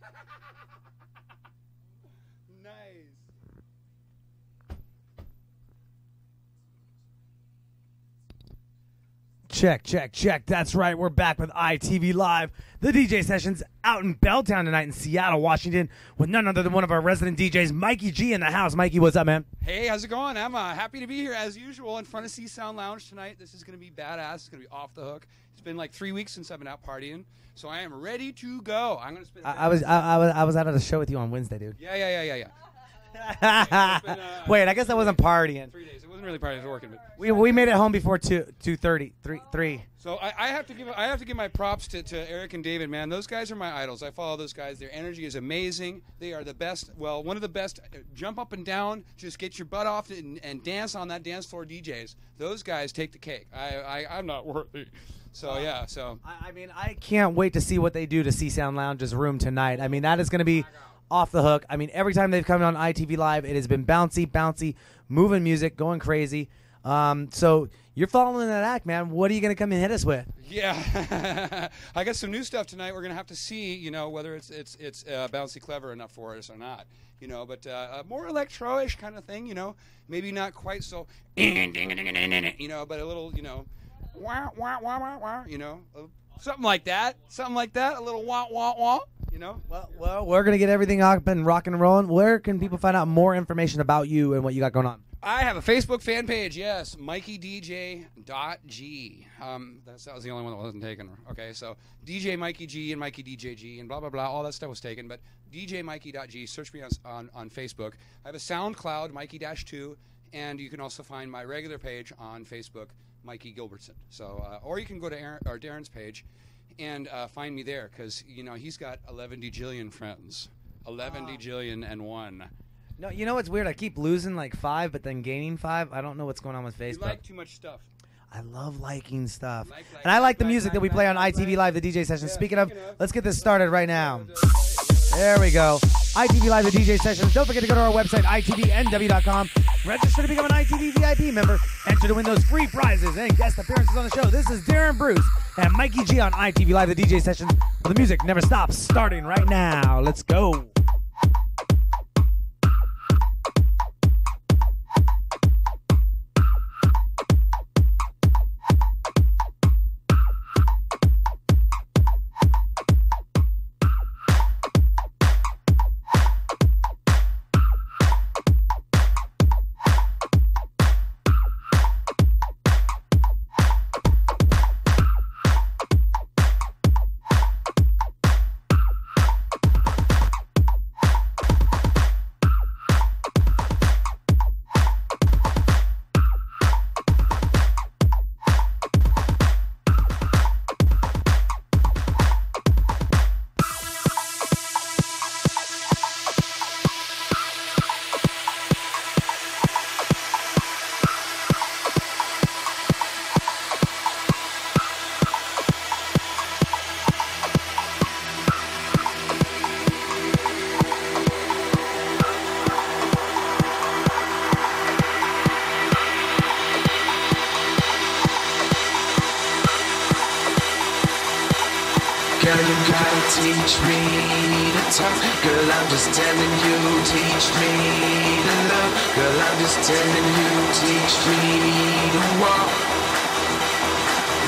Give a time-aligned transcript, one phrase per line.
[2.62, 3.21] nice.
[9.62, 10.44] Check, check, check.
[10.44, 10.98] That's right.
[10.98, 15.88] We're back with ITV Live, the DJ sessions out in Belltown tonight in Seattle, Washington,
[16.18, 18.74] with none other than one of our resident DJs, Mikey G, in the house.
[18.74, 19.44] Mikey, what's up, man?
[19.64, 20.36] Hey, how's it going?
[20.36, 23.36] I'm uh, happy to be here as usual in front of See Sound Lounge tonight.
[23.38, 24.34] This is going to be badass.
[24.34, 25.28] It's going to be off the hook.
[25.52, 28.62] It's been like three weeks since I've been out partying, so I am ready to
[28.62, 28.98] go.
[29.00, 29.46] I'm going to spend.
[29.46, 31.30] I, I was I, I was I was out at a show with you on
[31.30, 31.76] Wednesday, dude.
[31.78, 32.46] Yeah, yeah, yeah, yeah, yeah.
[33.14, 34.00] Uh,
[34.48, 35.70] Wait, I guess I wasn't partying.
[35.72, 36.02] Three days.
[36.02, 36.60] It wasn't really partying.
[36.60, 37.00] I was working, but.
[37.18, 39.84] We, we made it home before two two thirty three three.
[39.98, 42.54] So I, I have to give I have to give my props to, to Eric
[42.54, 43.08] and David, man.
[43.08, 44.02] Those guys are my idols.
[44.02, 44.78] I follow those guys.
[44.78, 46.02] Their energy is amazing.
[46.18, 46.90] They are the best.
[46.96, 47.78] Well, one of the best.
[47.78, 51.22] uh, Jump up and down, just get your butt off and, and dance on that
[51.22, 51.64] dance floor.
[51.64, 52.16] DJs.
[52.38, 53.46] Those guys take the cake.
[53.54, 54.86] I, I I'm not worthy.
[55.32, 55.86] So yeah.
[55.86, 58.76] So I, I mean, I can't wait to see what they do to See Sound
[58.76, 59.80] Lounge's room tonight.
[59.80, 60.64] I mean, that is going to be
[61.12, 61.64] off the hook.
[61.68, 64.74] I mean, every time they've come on ITV Live, it has been bouncy, bouncy,
[65.08, 66.48] moving music, going crazy.
[66.84, 69.10] Um, so you're following that act, man.
[69.10, 70.26] What are you going to come and hit us with?
[70.52, 72.92] yeah, I got some new stuff tonight.
[72.92, 76.12] We're gonna have to see, you know, whether it's it's it's uh, bouncy clever enough
[76.12, 76.86] for us or not.
[77.20, 79.46] You know, but uh, a more electro-ish kind of thing.
[79.46, 79.76] You know,
[80.08, 83.64] maybe not quite so, you know, but a little, you know,
[84.14, 85.44] wah wah wah wah wah.
[85.46, 85.80] You know,
[86.40, 87.16] something like that.
[87.28, 87.98] Something like that.
[87.98, 89.00] A little wah wah wah.
[89.32, 89.60] You know.
[89.68, 92.08] Well, well, we're going to get everything up and rocking and rolling.
[92.08, 95.02] Where can people find out more information about you and what you got going on?
[95.24, 98.06] I have a Facebook fan page, yes, MikeyDJ.g.
[99.40, 101.10] Um, that's, that was the only one that wasn't taken.
[101.30, 104.28] Okay, so DJ Mikey G and Mikey DJ G and blah, blah, blah.
[104.28, 105.20] All that stuff was taken, but
[105.52, 106.46] DJ Mikey.g.
[106.46, 107.92] Search me on, on, on Facebook.
[108.24, 109.96] I have a SoundCloud, Mikey 2,
[110.32, 112.88] and you can also find my regular page on Facebook,
[113.24, 113.94] Mikey Gilbertson.
[114.10, 116.24] So, uh, or you can go to Aaron, or Darren's page
[116.78, 120.48] and uh, find me there because, you know, he's got 11 dejillion friends.
[120.86, 122.44] 11 dejillion and one.
[122.98, 123.66] No, you know what's weird?
[123.66, 125.92] I keep losing like five, but then gaining five.
[125.92, 127.02] I don't know what's going on with You Facebook.
[127.02, 127.80] like too much stuff.
[128.32, 129.68] I love liking stuff.
[129.68, 131.56] Like, like, and I like like, the music that we play on ITV.
[131.56, 132.28] Live, the DJ session.
[132.28, 134.22] Yeah, speaking of, speaking of- let's get this started right now.
[135.14, 135.78] There we go.
[136.14, 137.32] ITV Live, the DJ sessions.
[137.32, 139.50] Don't forget to go to our website, itvnw.com.
[139.84, 141.58] Register to become an ITV VIP member.
[141.86, 144.24] Enter to win those free prizes and guest appearances on the show.
[144.30, 145.24] This is Darren Bruce
[145.58, 147.52] and Mikey G on ITV Live, the DJ sessions.
[147.82, 148.78] The music never stops.
[148.78, 150.00] Starting right now.
[150.00, 150.71] Let's go.
[223.30, 224.00] Teach me
[224.74, 225.16] to talk.
[225.44, 227.72] Girl, I'm just telling you, teach me
[228.42, 228.92] to love.
[229.14, 231.42] Girl, I'm just telling you, teach me
[232.14, 232.70] to walk.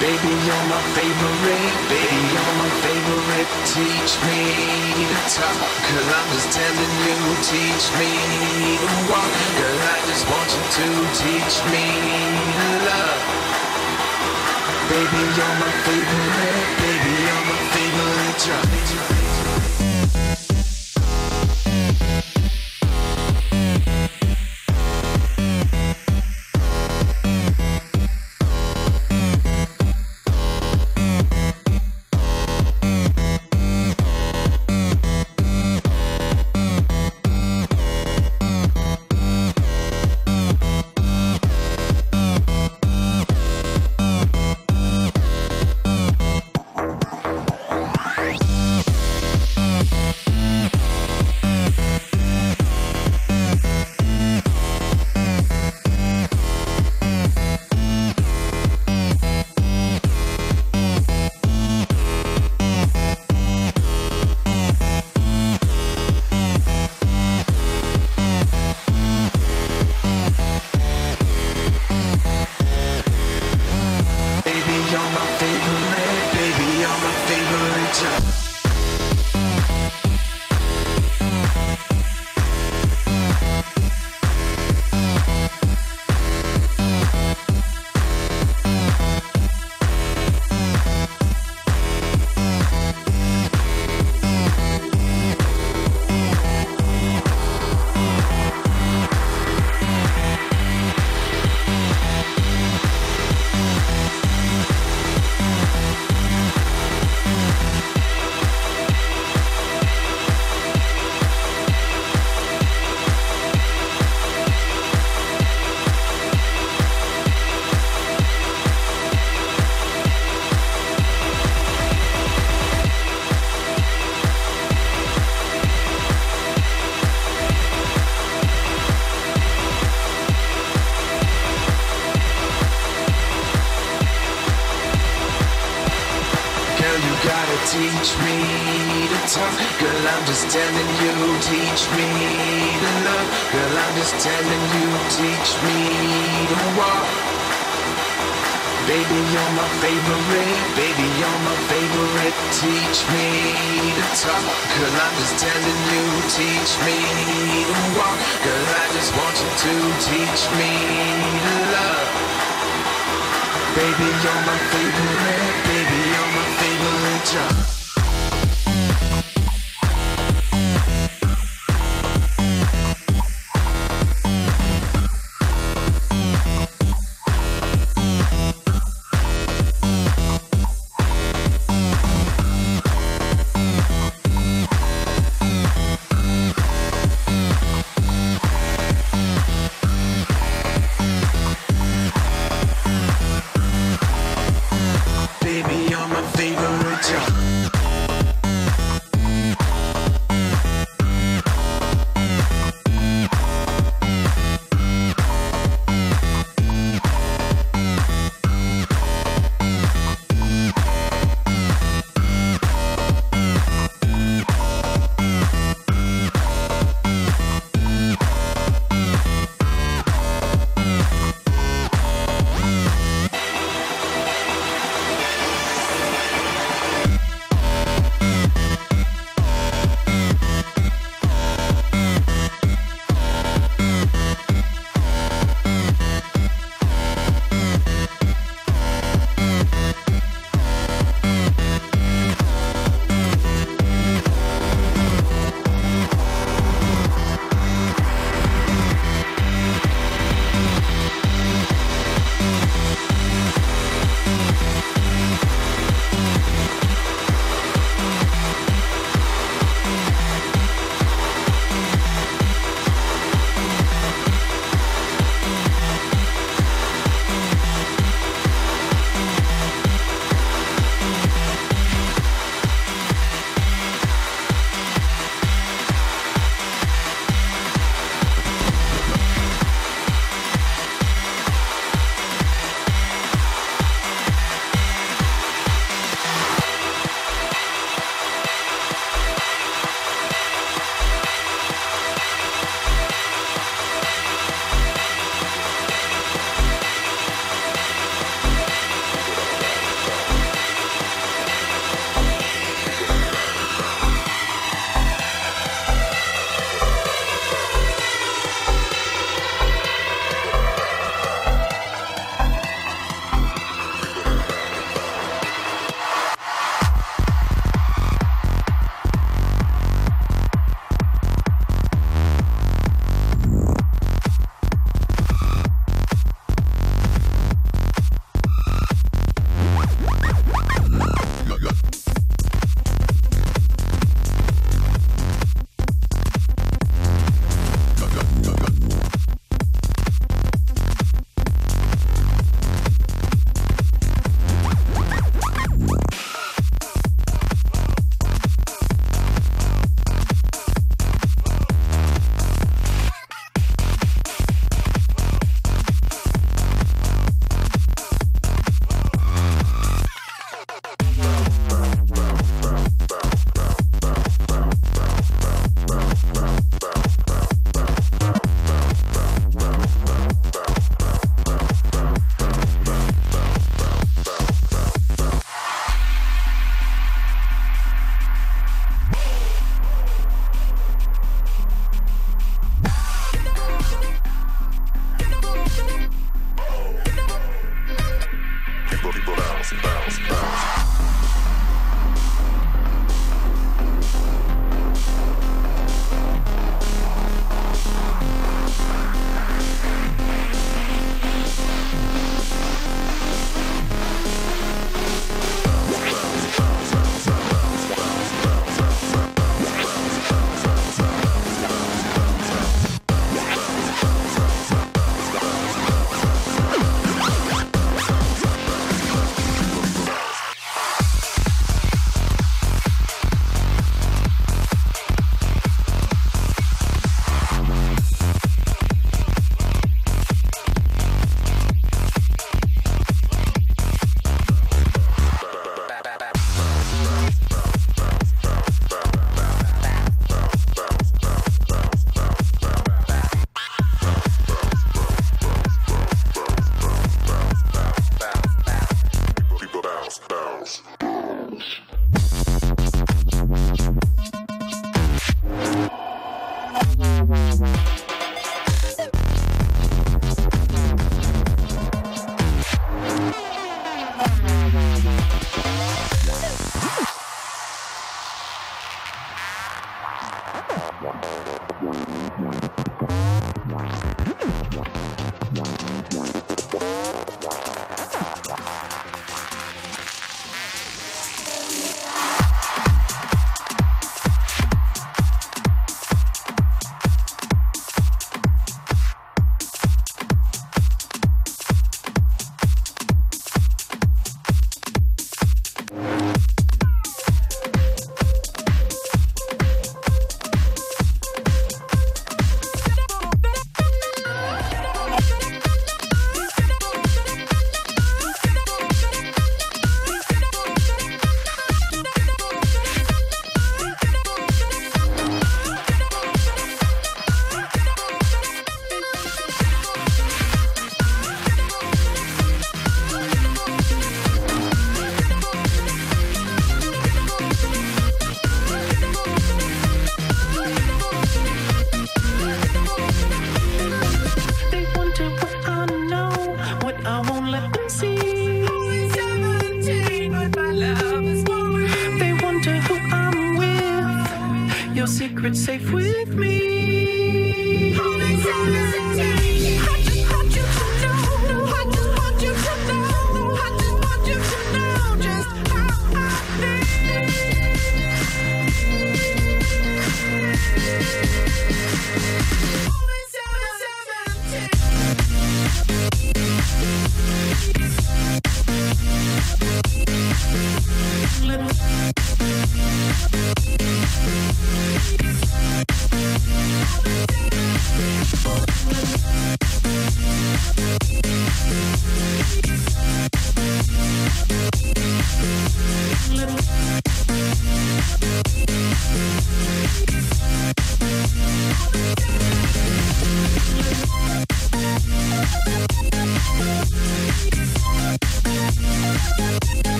[0.00, 1.74] Baby, you're my favorite.
[1.86, 3.50] Baby, you're my favorite.
[3.70, 4.40] Teach me
[4.98, 5.58] to talk.
[5.86, 7.16] Girl, I'm just telling you,
[7.46, 8.10] teach me
[8.82, 9.30] to walk.
[9.58, 10.86] Girl, I just want you to
[11.20, 11.86] teach me
[12.56, 13.61] to love.
[14.92, 16.68] Baby, you're my favorite.
[16.76, 19.21] Baby, you're my favorite drug.
[144.22, 144.86] Telling you,
[145.18, 145.82] teach me
[146.46, 147.10] to walk.
[148.86, 150.62] Baby, you're my favorite.
[150.78, 152.36] Baby, you're my favorite.
[152.54, 153.26] Teach me
[153.98, 154.46] to talk.
[154.78, 156.06] Girl, I'm just telling you,
[156.38, 156.98] teach me
[157.66, 158.18] to walk.
[158.46, 159.72] Girl, I just want you to
[160.06, 160.70] teach me
[161.42, 162.10] to love.
[163.74, 165.54] Baby, you're my favorite.
[165.66, 167.26] Baby, you're my favorite.
[167.34, 167.81] Yeah.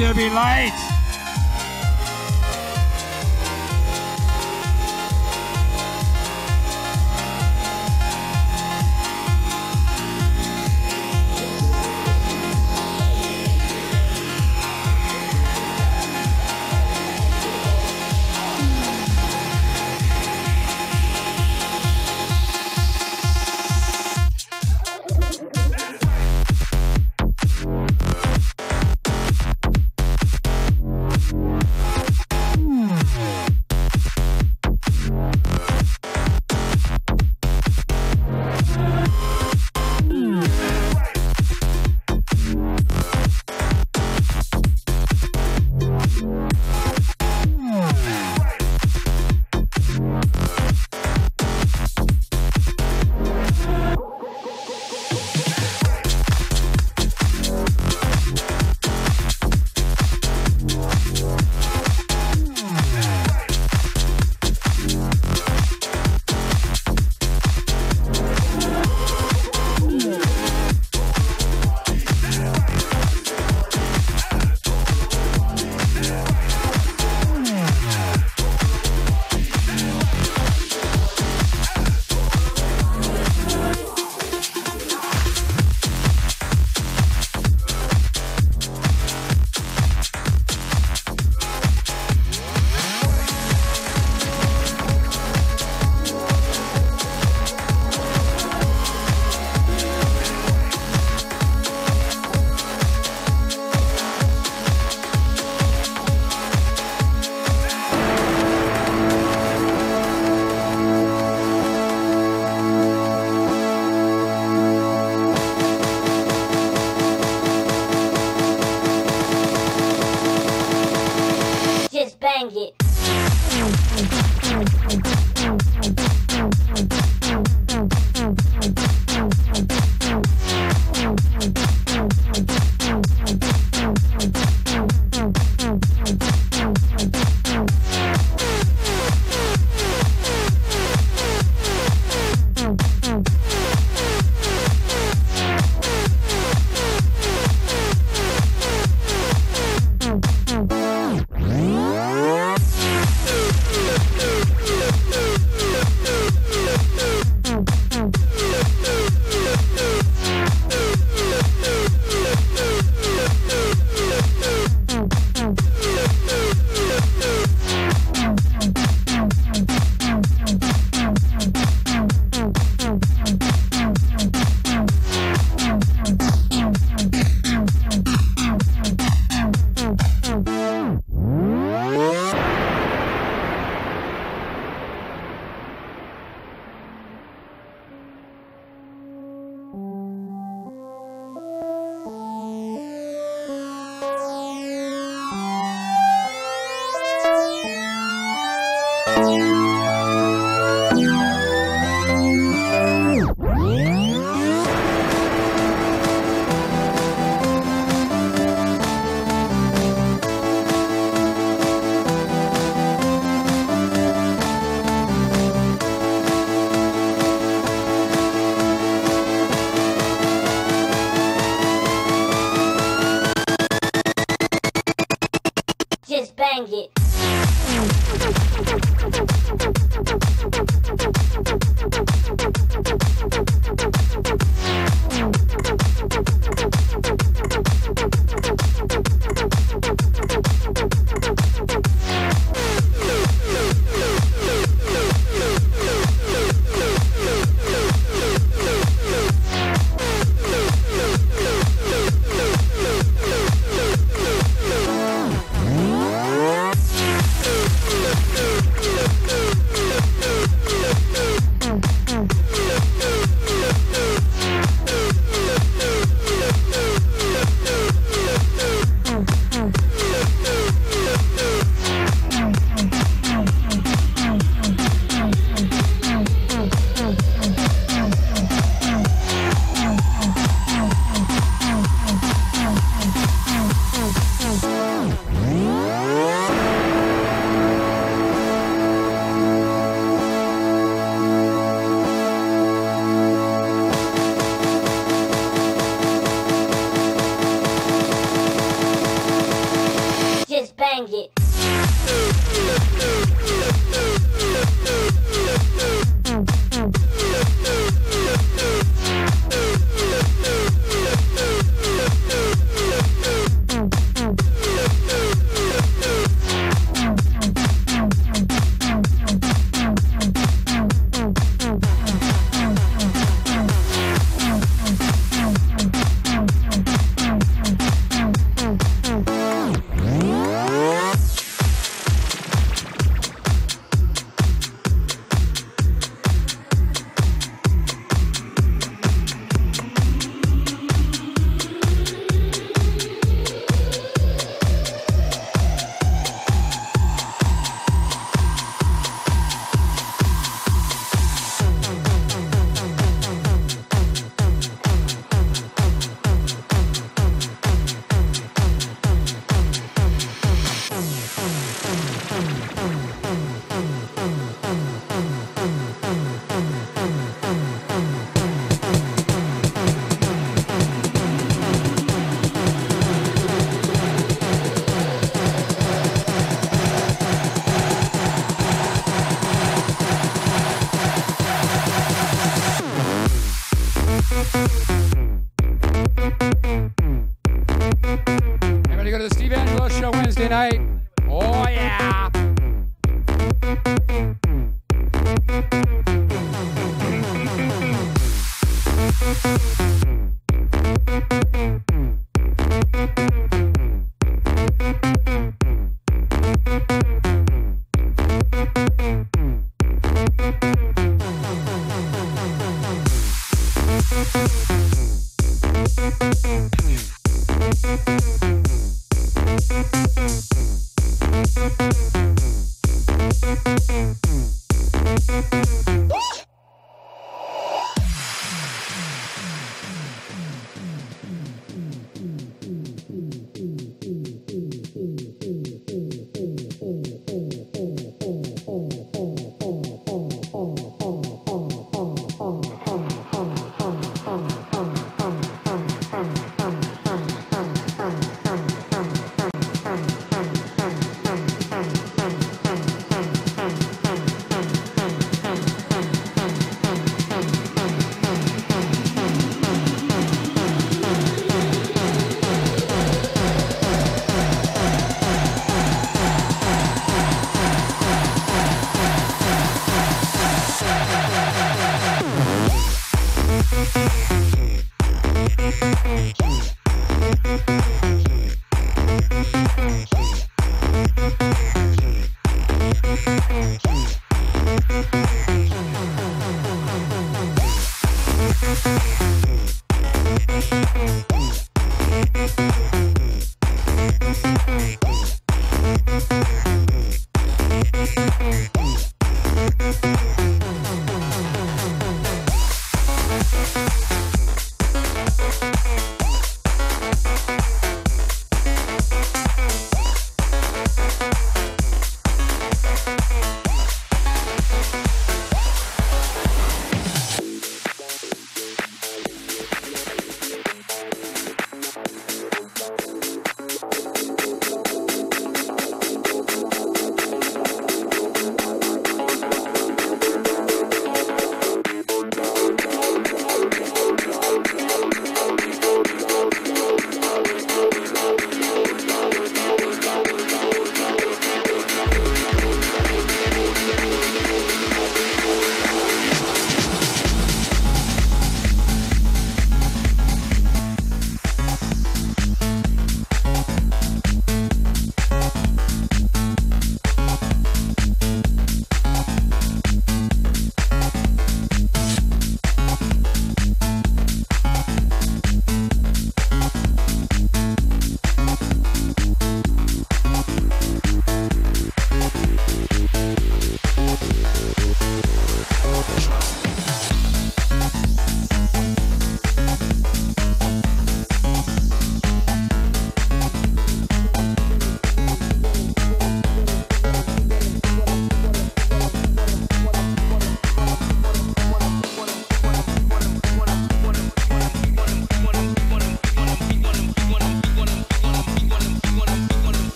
[0.00, 0.89] There be light.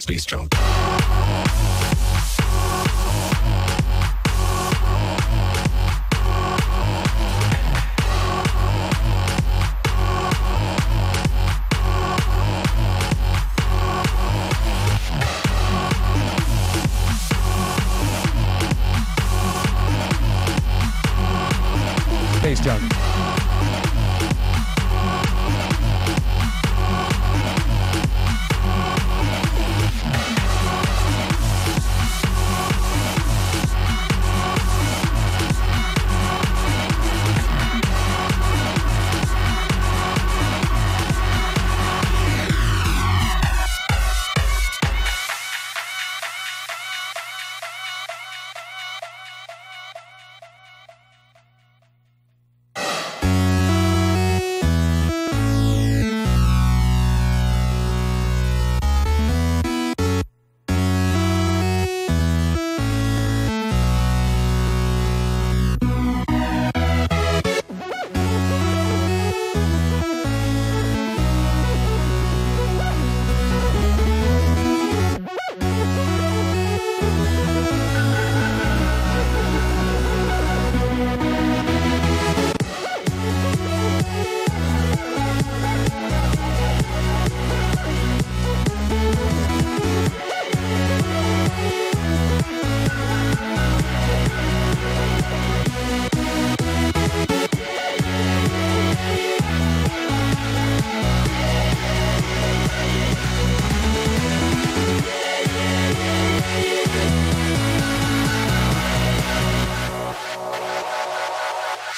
[0.00, 0.54] Space jump.
[22.38, 22.89] Space junk.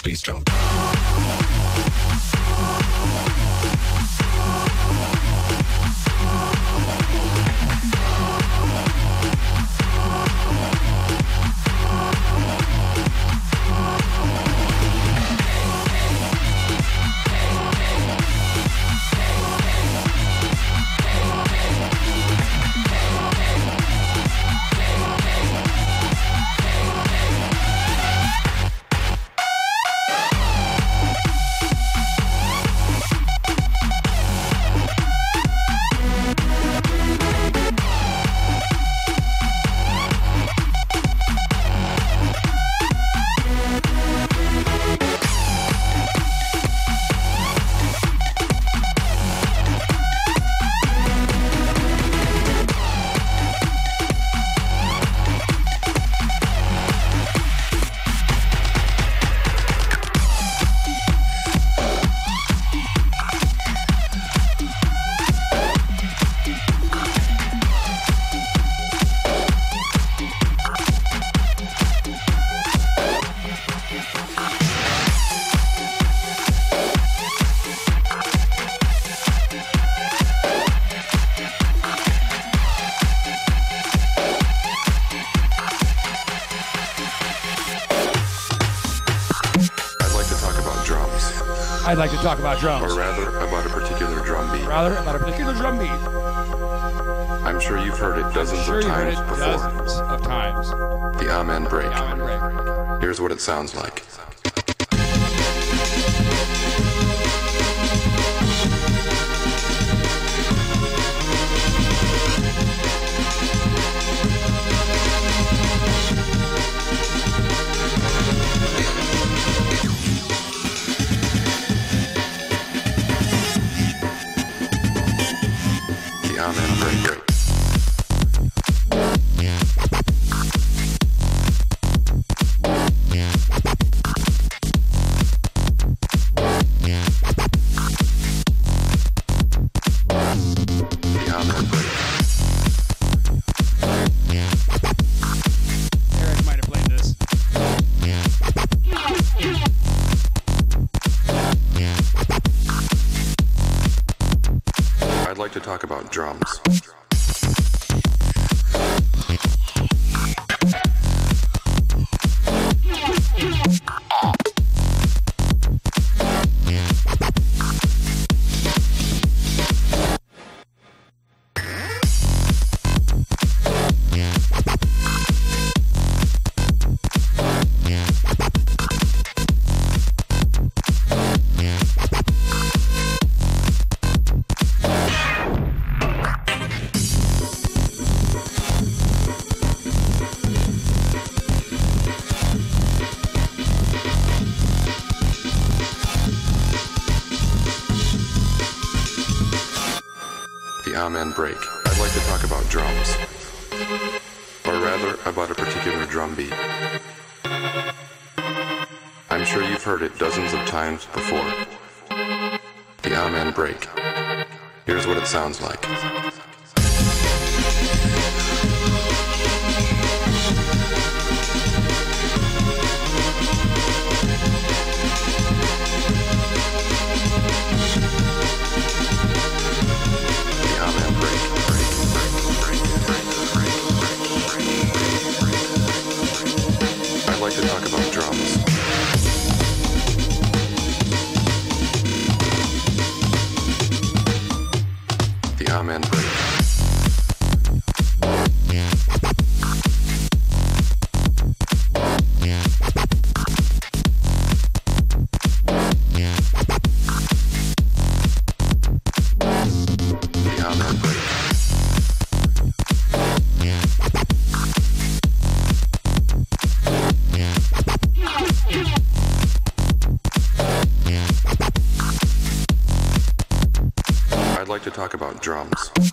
[0.03, 1.62] Space jump.
[92.23, 92.93] Talk about drums.
[92.93, 94.67] or rather, about a particular drum beat.
[94.67, 95.91] Rather, about a particular drum beat.
[97.45, 99.37] I'm sure you've heard it dozens Sure of times before.
[99.37, 100.71] dozens of times.
[101.21, 101.87] The Amen break.
[101.89, 103.01] Amen break.
[103.03, 104.02] Here's what it sounds like.
[156.13, 156.42] Talk
[201.35, 201.57] break.
[201.87, 203.17] I'd like to talk about drums.
[204.67, 206.53] Or rather, about a particular drum beat.
[209.31, 211.51] I'm sure you've heard it dozens of times before.
[213.03, 213.89] The Amen break.
[214.87, 215.82] Here's what it sounds like.
[275.41, 276.12] Drums.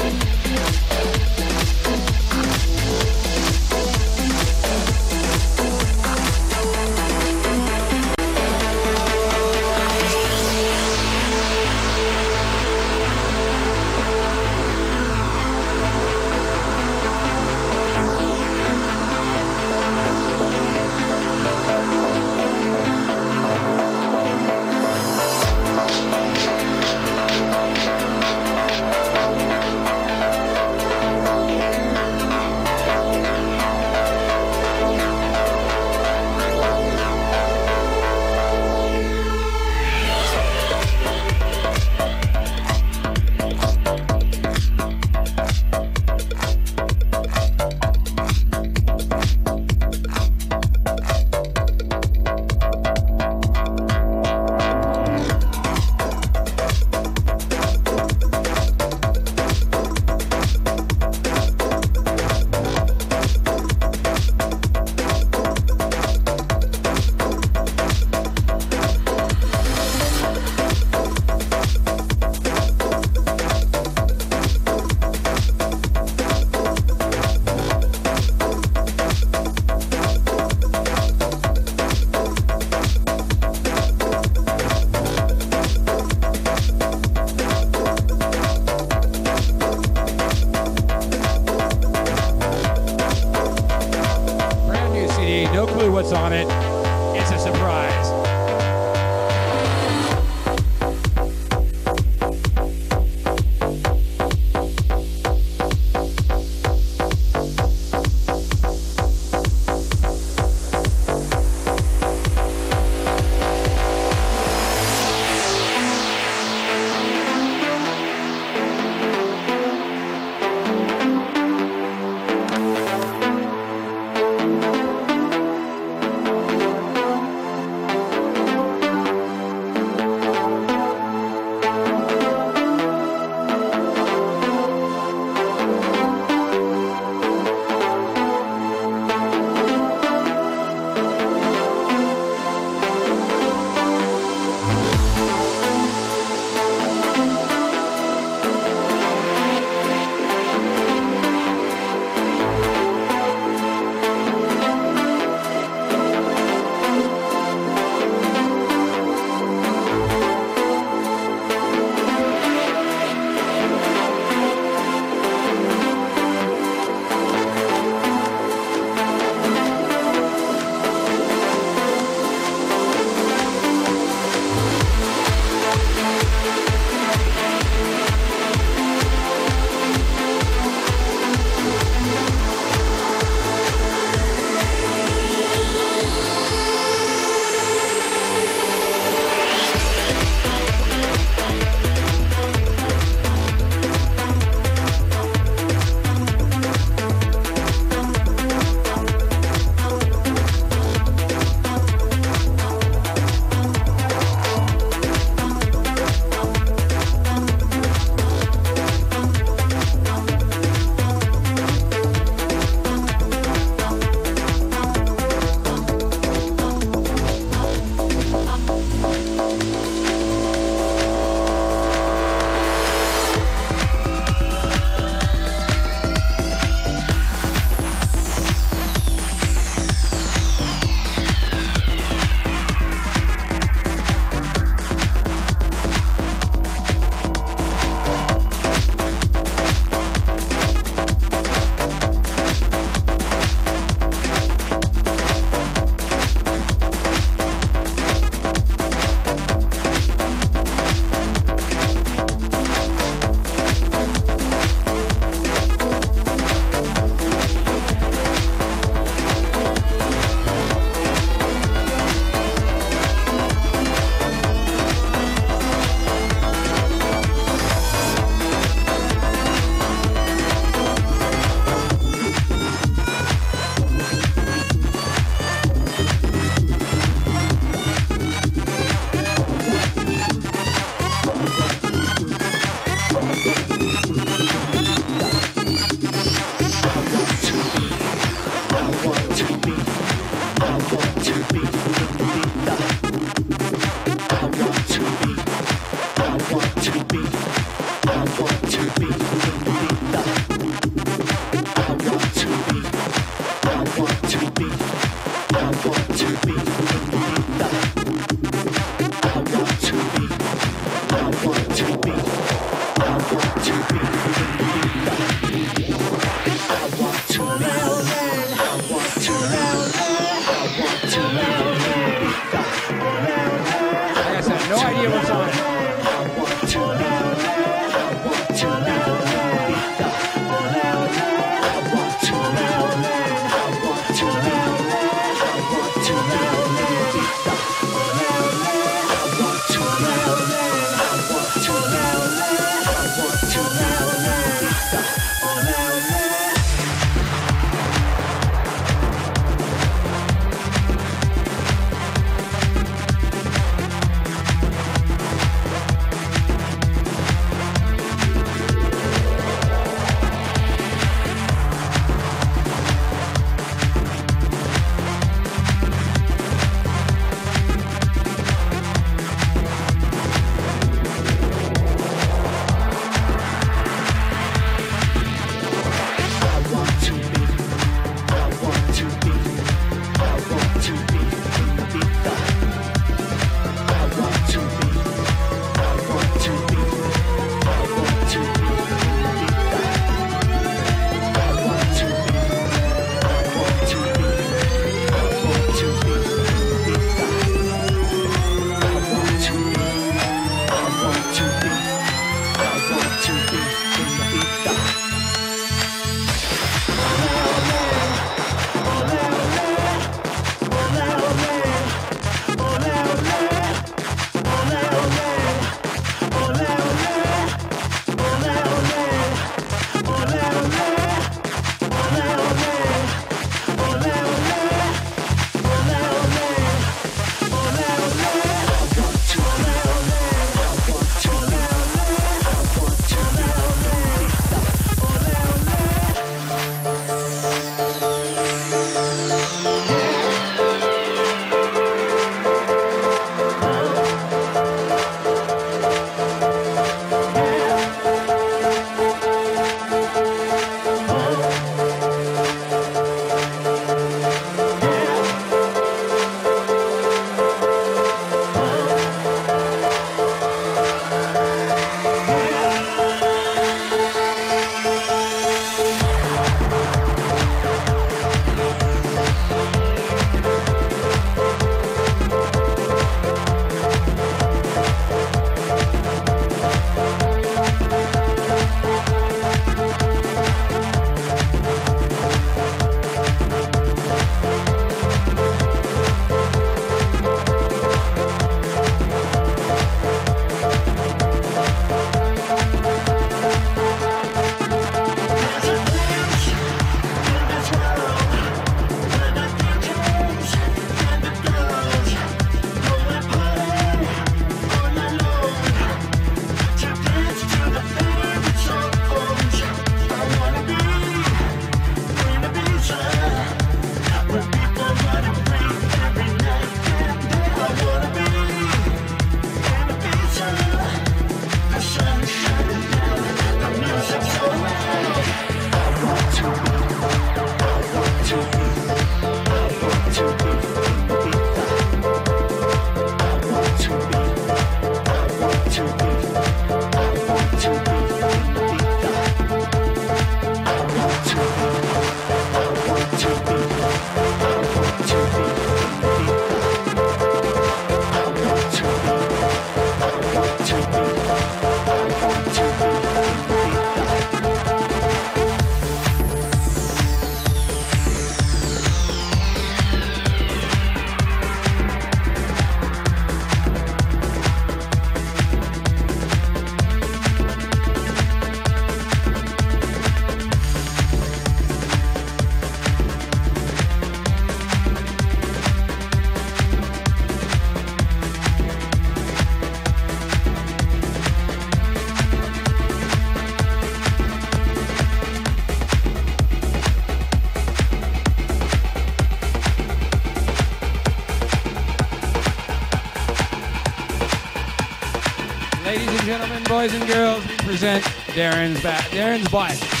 [596.31, 598.01] Gentlemen, boys and girls, we present
[598.35, 599.03] Darren's back.
[599.09, 600.00] Darren's black.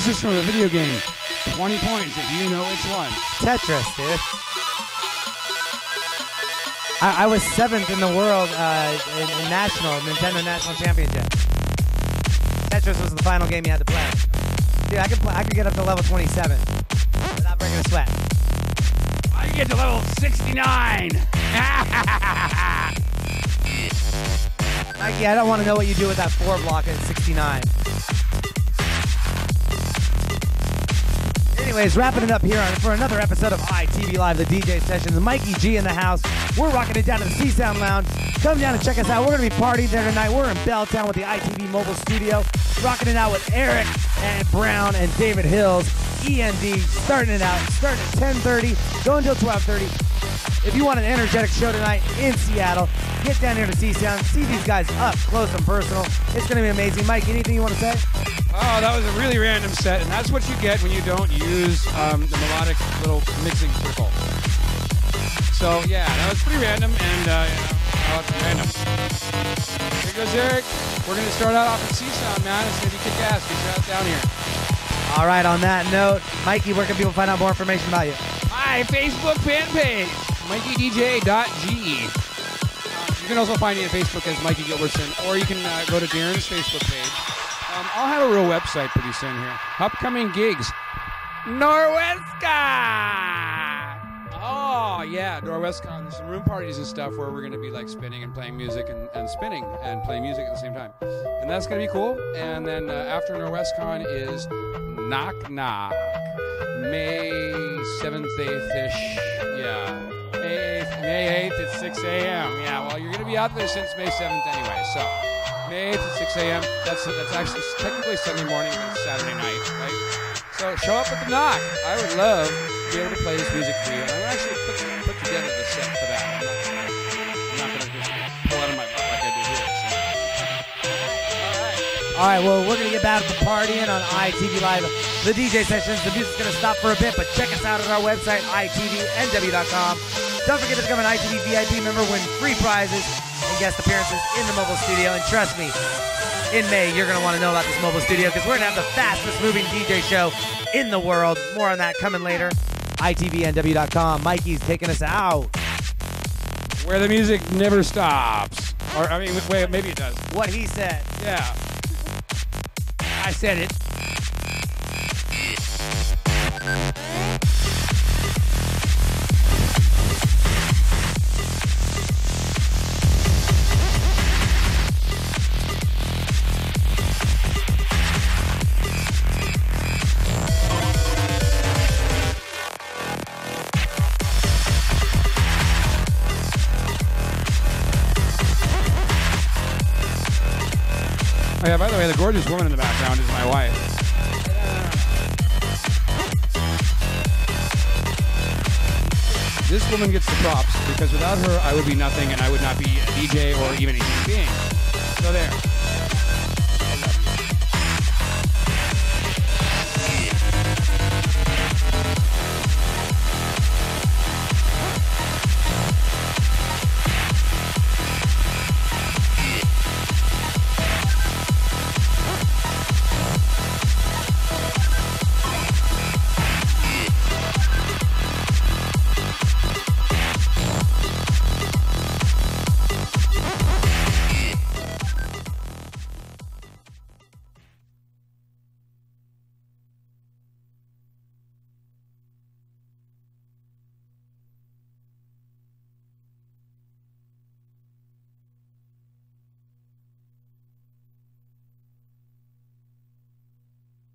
[0.00, 0.98] This is from a video game.
[1.44, 3.10] 20 points if you know which one.
[3.44, 4.18] Tetris, dude.
[7.02, 11.24] I, I was seventh in the world uh, in, in national Nintendo National Championship.
[12.72, 14.10] Tetris was the final game you had to play.
[14.88, 16.58] Dude, I could play, I could get up to level 27
[17.36, 18.08] without breaking a sweat.
[19.36, 20.54] I get to level 69.
[24.98, 27.60] Mikey, I don't want to know what you do with that four block at 69.
[31.70, 35.20] Anyways, wrapping it up here on, for another episode of ITV Live, the DJ sessions.
[35.20, 36.20] Mikey G in the house.
[36.58, 38.08] We're rocking it down to the See Sound Lounge.
[38.42, 39.20] Come down and check us out.
[39.24, 40.32] We're going to be partying there tonight.
[40.32, 42.42] We're in Belltown with the ITV Mobile Studio,
[42.82, 43.86] rocking it out with Eric
[44.18, 45.88] and Brown and David Hills.
[46.28, 50.09] END starting it out, starting at 10:30, going till 12:30.
[50.62, 52.88] If you want an energetic show tonight in Seattle,
[53.24, 56.04] get down here to See Sound, see these guys up close and personal.
[56.36, 57.06] It's going to be amazing.
[57.06, 57.94] Mike, anything you want to say?
[58.52, 61.30] Oh, that was a really random set, and that's what you get when you don't
[61.32, 64.12] use um, the melodic little mixing circle.
[65.56, 67.56] So yeah, that was pretty random, and uh, you
[68.12, 68.68] know, random.
[70.04, 70.64] Here goes Eric.
[71.08, 72.66] We're gonna start out off in See Sound, man.
[72.68, 73.40] It's gonna be kick ass.
[73.48, 74.24] Get your ass down here.
[75.16, 78.14] All right, on that note, Mikey, where can people find out more information about you?
[78.50, 80.08] My Facebook fan page,
[80.50, 81.30] MikeyDJ.ge.
[81.30, 85.84] Uh, You can also find me on Facebook as Mikey Gilbertson, or you can uh,
[85.88, 87.06] go to Darren's Facebook page.
[87.76, 89.58] Um, I'll have a real website pretty soon here.
[89.78, 90.70] Upcoming gigs.
[91.44, 92.50] Norwesca!
[94.42, 96.02] Oh, yeah, Norwescon.
[96.02, 98.56] There's some room parties and stuff where we're going to be like spinning and playing
[98.56, 100.90] music and, and spinning and playing music at the same time.
[101.00, 102.18] And that's going to be cool.
[102.34, 104.48] And then uh, after Norwescon is
[104.98, 105.92] Knock Knock.
[106.80, 107.30] May
[108.00, 109.16] 7th, 8th ish.
[109.60, 110.10] Yeah.
[110.50, 112.50] May 8th, May 8th at 6 a.m.
[112.66, 114.82] Yeah, well, you're going to be out there since May 7th anyway.
[114.90, 114.98] So,
[115.70, 116.62] May 8th at 6 a.m.
[116.82, 119.94] That's that's actually technically Sunday morning, but it's Saturday night, right?
[120.58, 121.62] So, show up at the knock.
[121.86, 124.02] I would love to be able to play this music for you.
[124.02, 124.74] I'm actually put,
[125.06, 126.18] put together the set for that.
[126.18, 126.42] I'm
[127.54, 128.10] not going to just
[128.50, 129.70] pull out of my butt like I do here.
[129.70, 129.94] So.
[132.18, 134.82] All right, well, we're going to get back to partying on ITV Live,
[135.22, 136.02] the DJ sessions.
[136.02, 138.42] The music's going to stop for a bit, but check us out at our website,
[138.50, 140.29] itvnw.com.
[140.46, 143.04] Don't forget to become an ITV VIP member, win free prizes
[143.44, 145.12] and guest appearances in the mobile studio.
[145.12, 145.70] And trust me,
[146.56, 148.66] in May, you're going to want to know about this mobile studio because we're going
[148.66, 150.32] to have the fastest moving DJ show
[150.74, 151.38] in the world.
[151.54, 152.50] More on that coming later.
[152.98, 154.22] itvnw.com.
[154.22, 155.54] Mikey's taking us out.
[156.86, 158.74] Where the music never stops.
[158.96, 160.16] Or, I mean, wait, maybe it does.
[160.32, 161.02] What he said.
[161.22, 161.54] Yeah.
[163.24, 163.79] I said it.
[192.20, 193.72] Gorgeous woman in the background is my wife.
[199.70, 202.60] This woman gets the props because without her, I would be nothing and I would
[202.60, 204.48] not be a DJ or even a human being.
[205.22, 205.79] So there.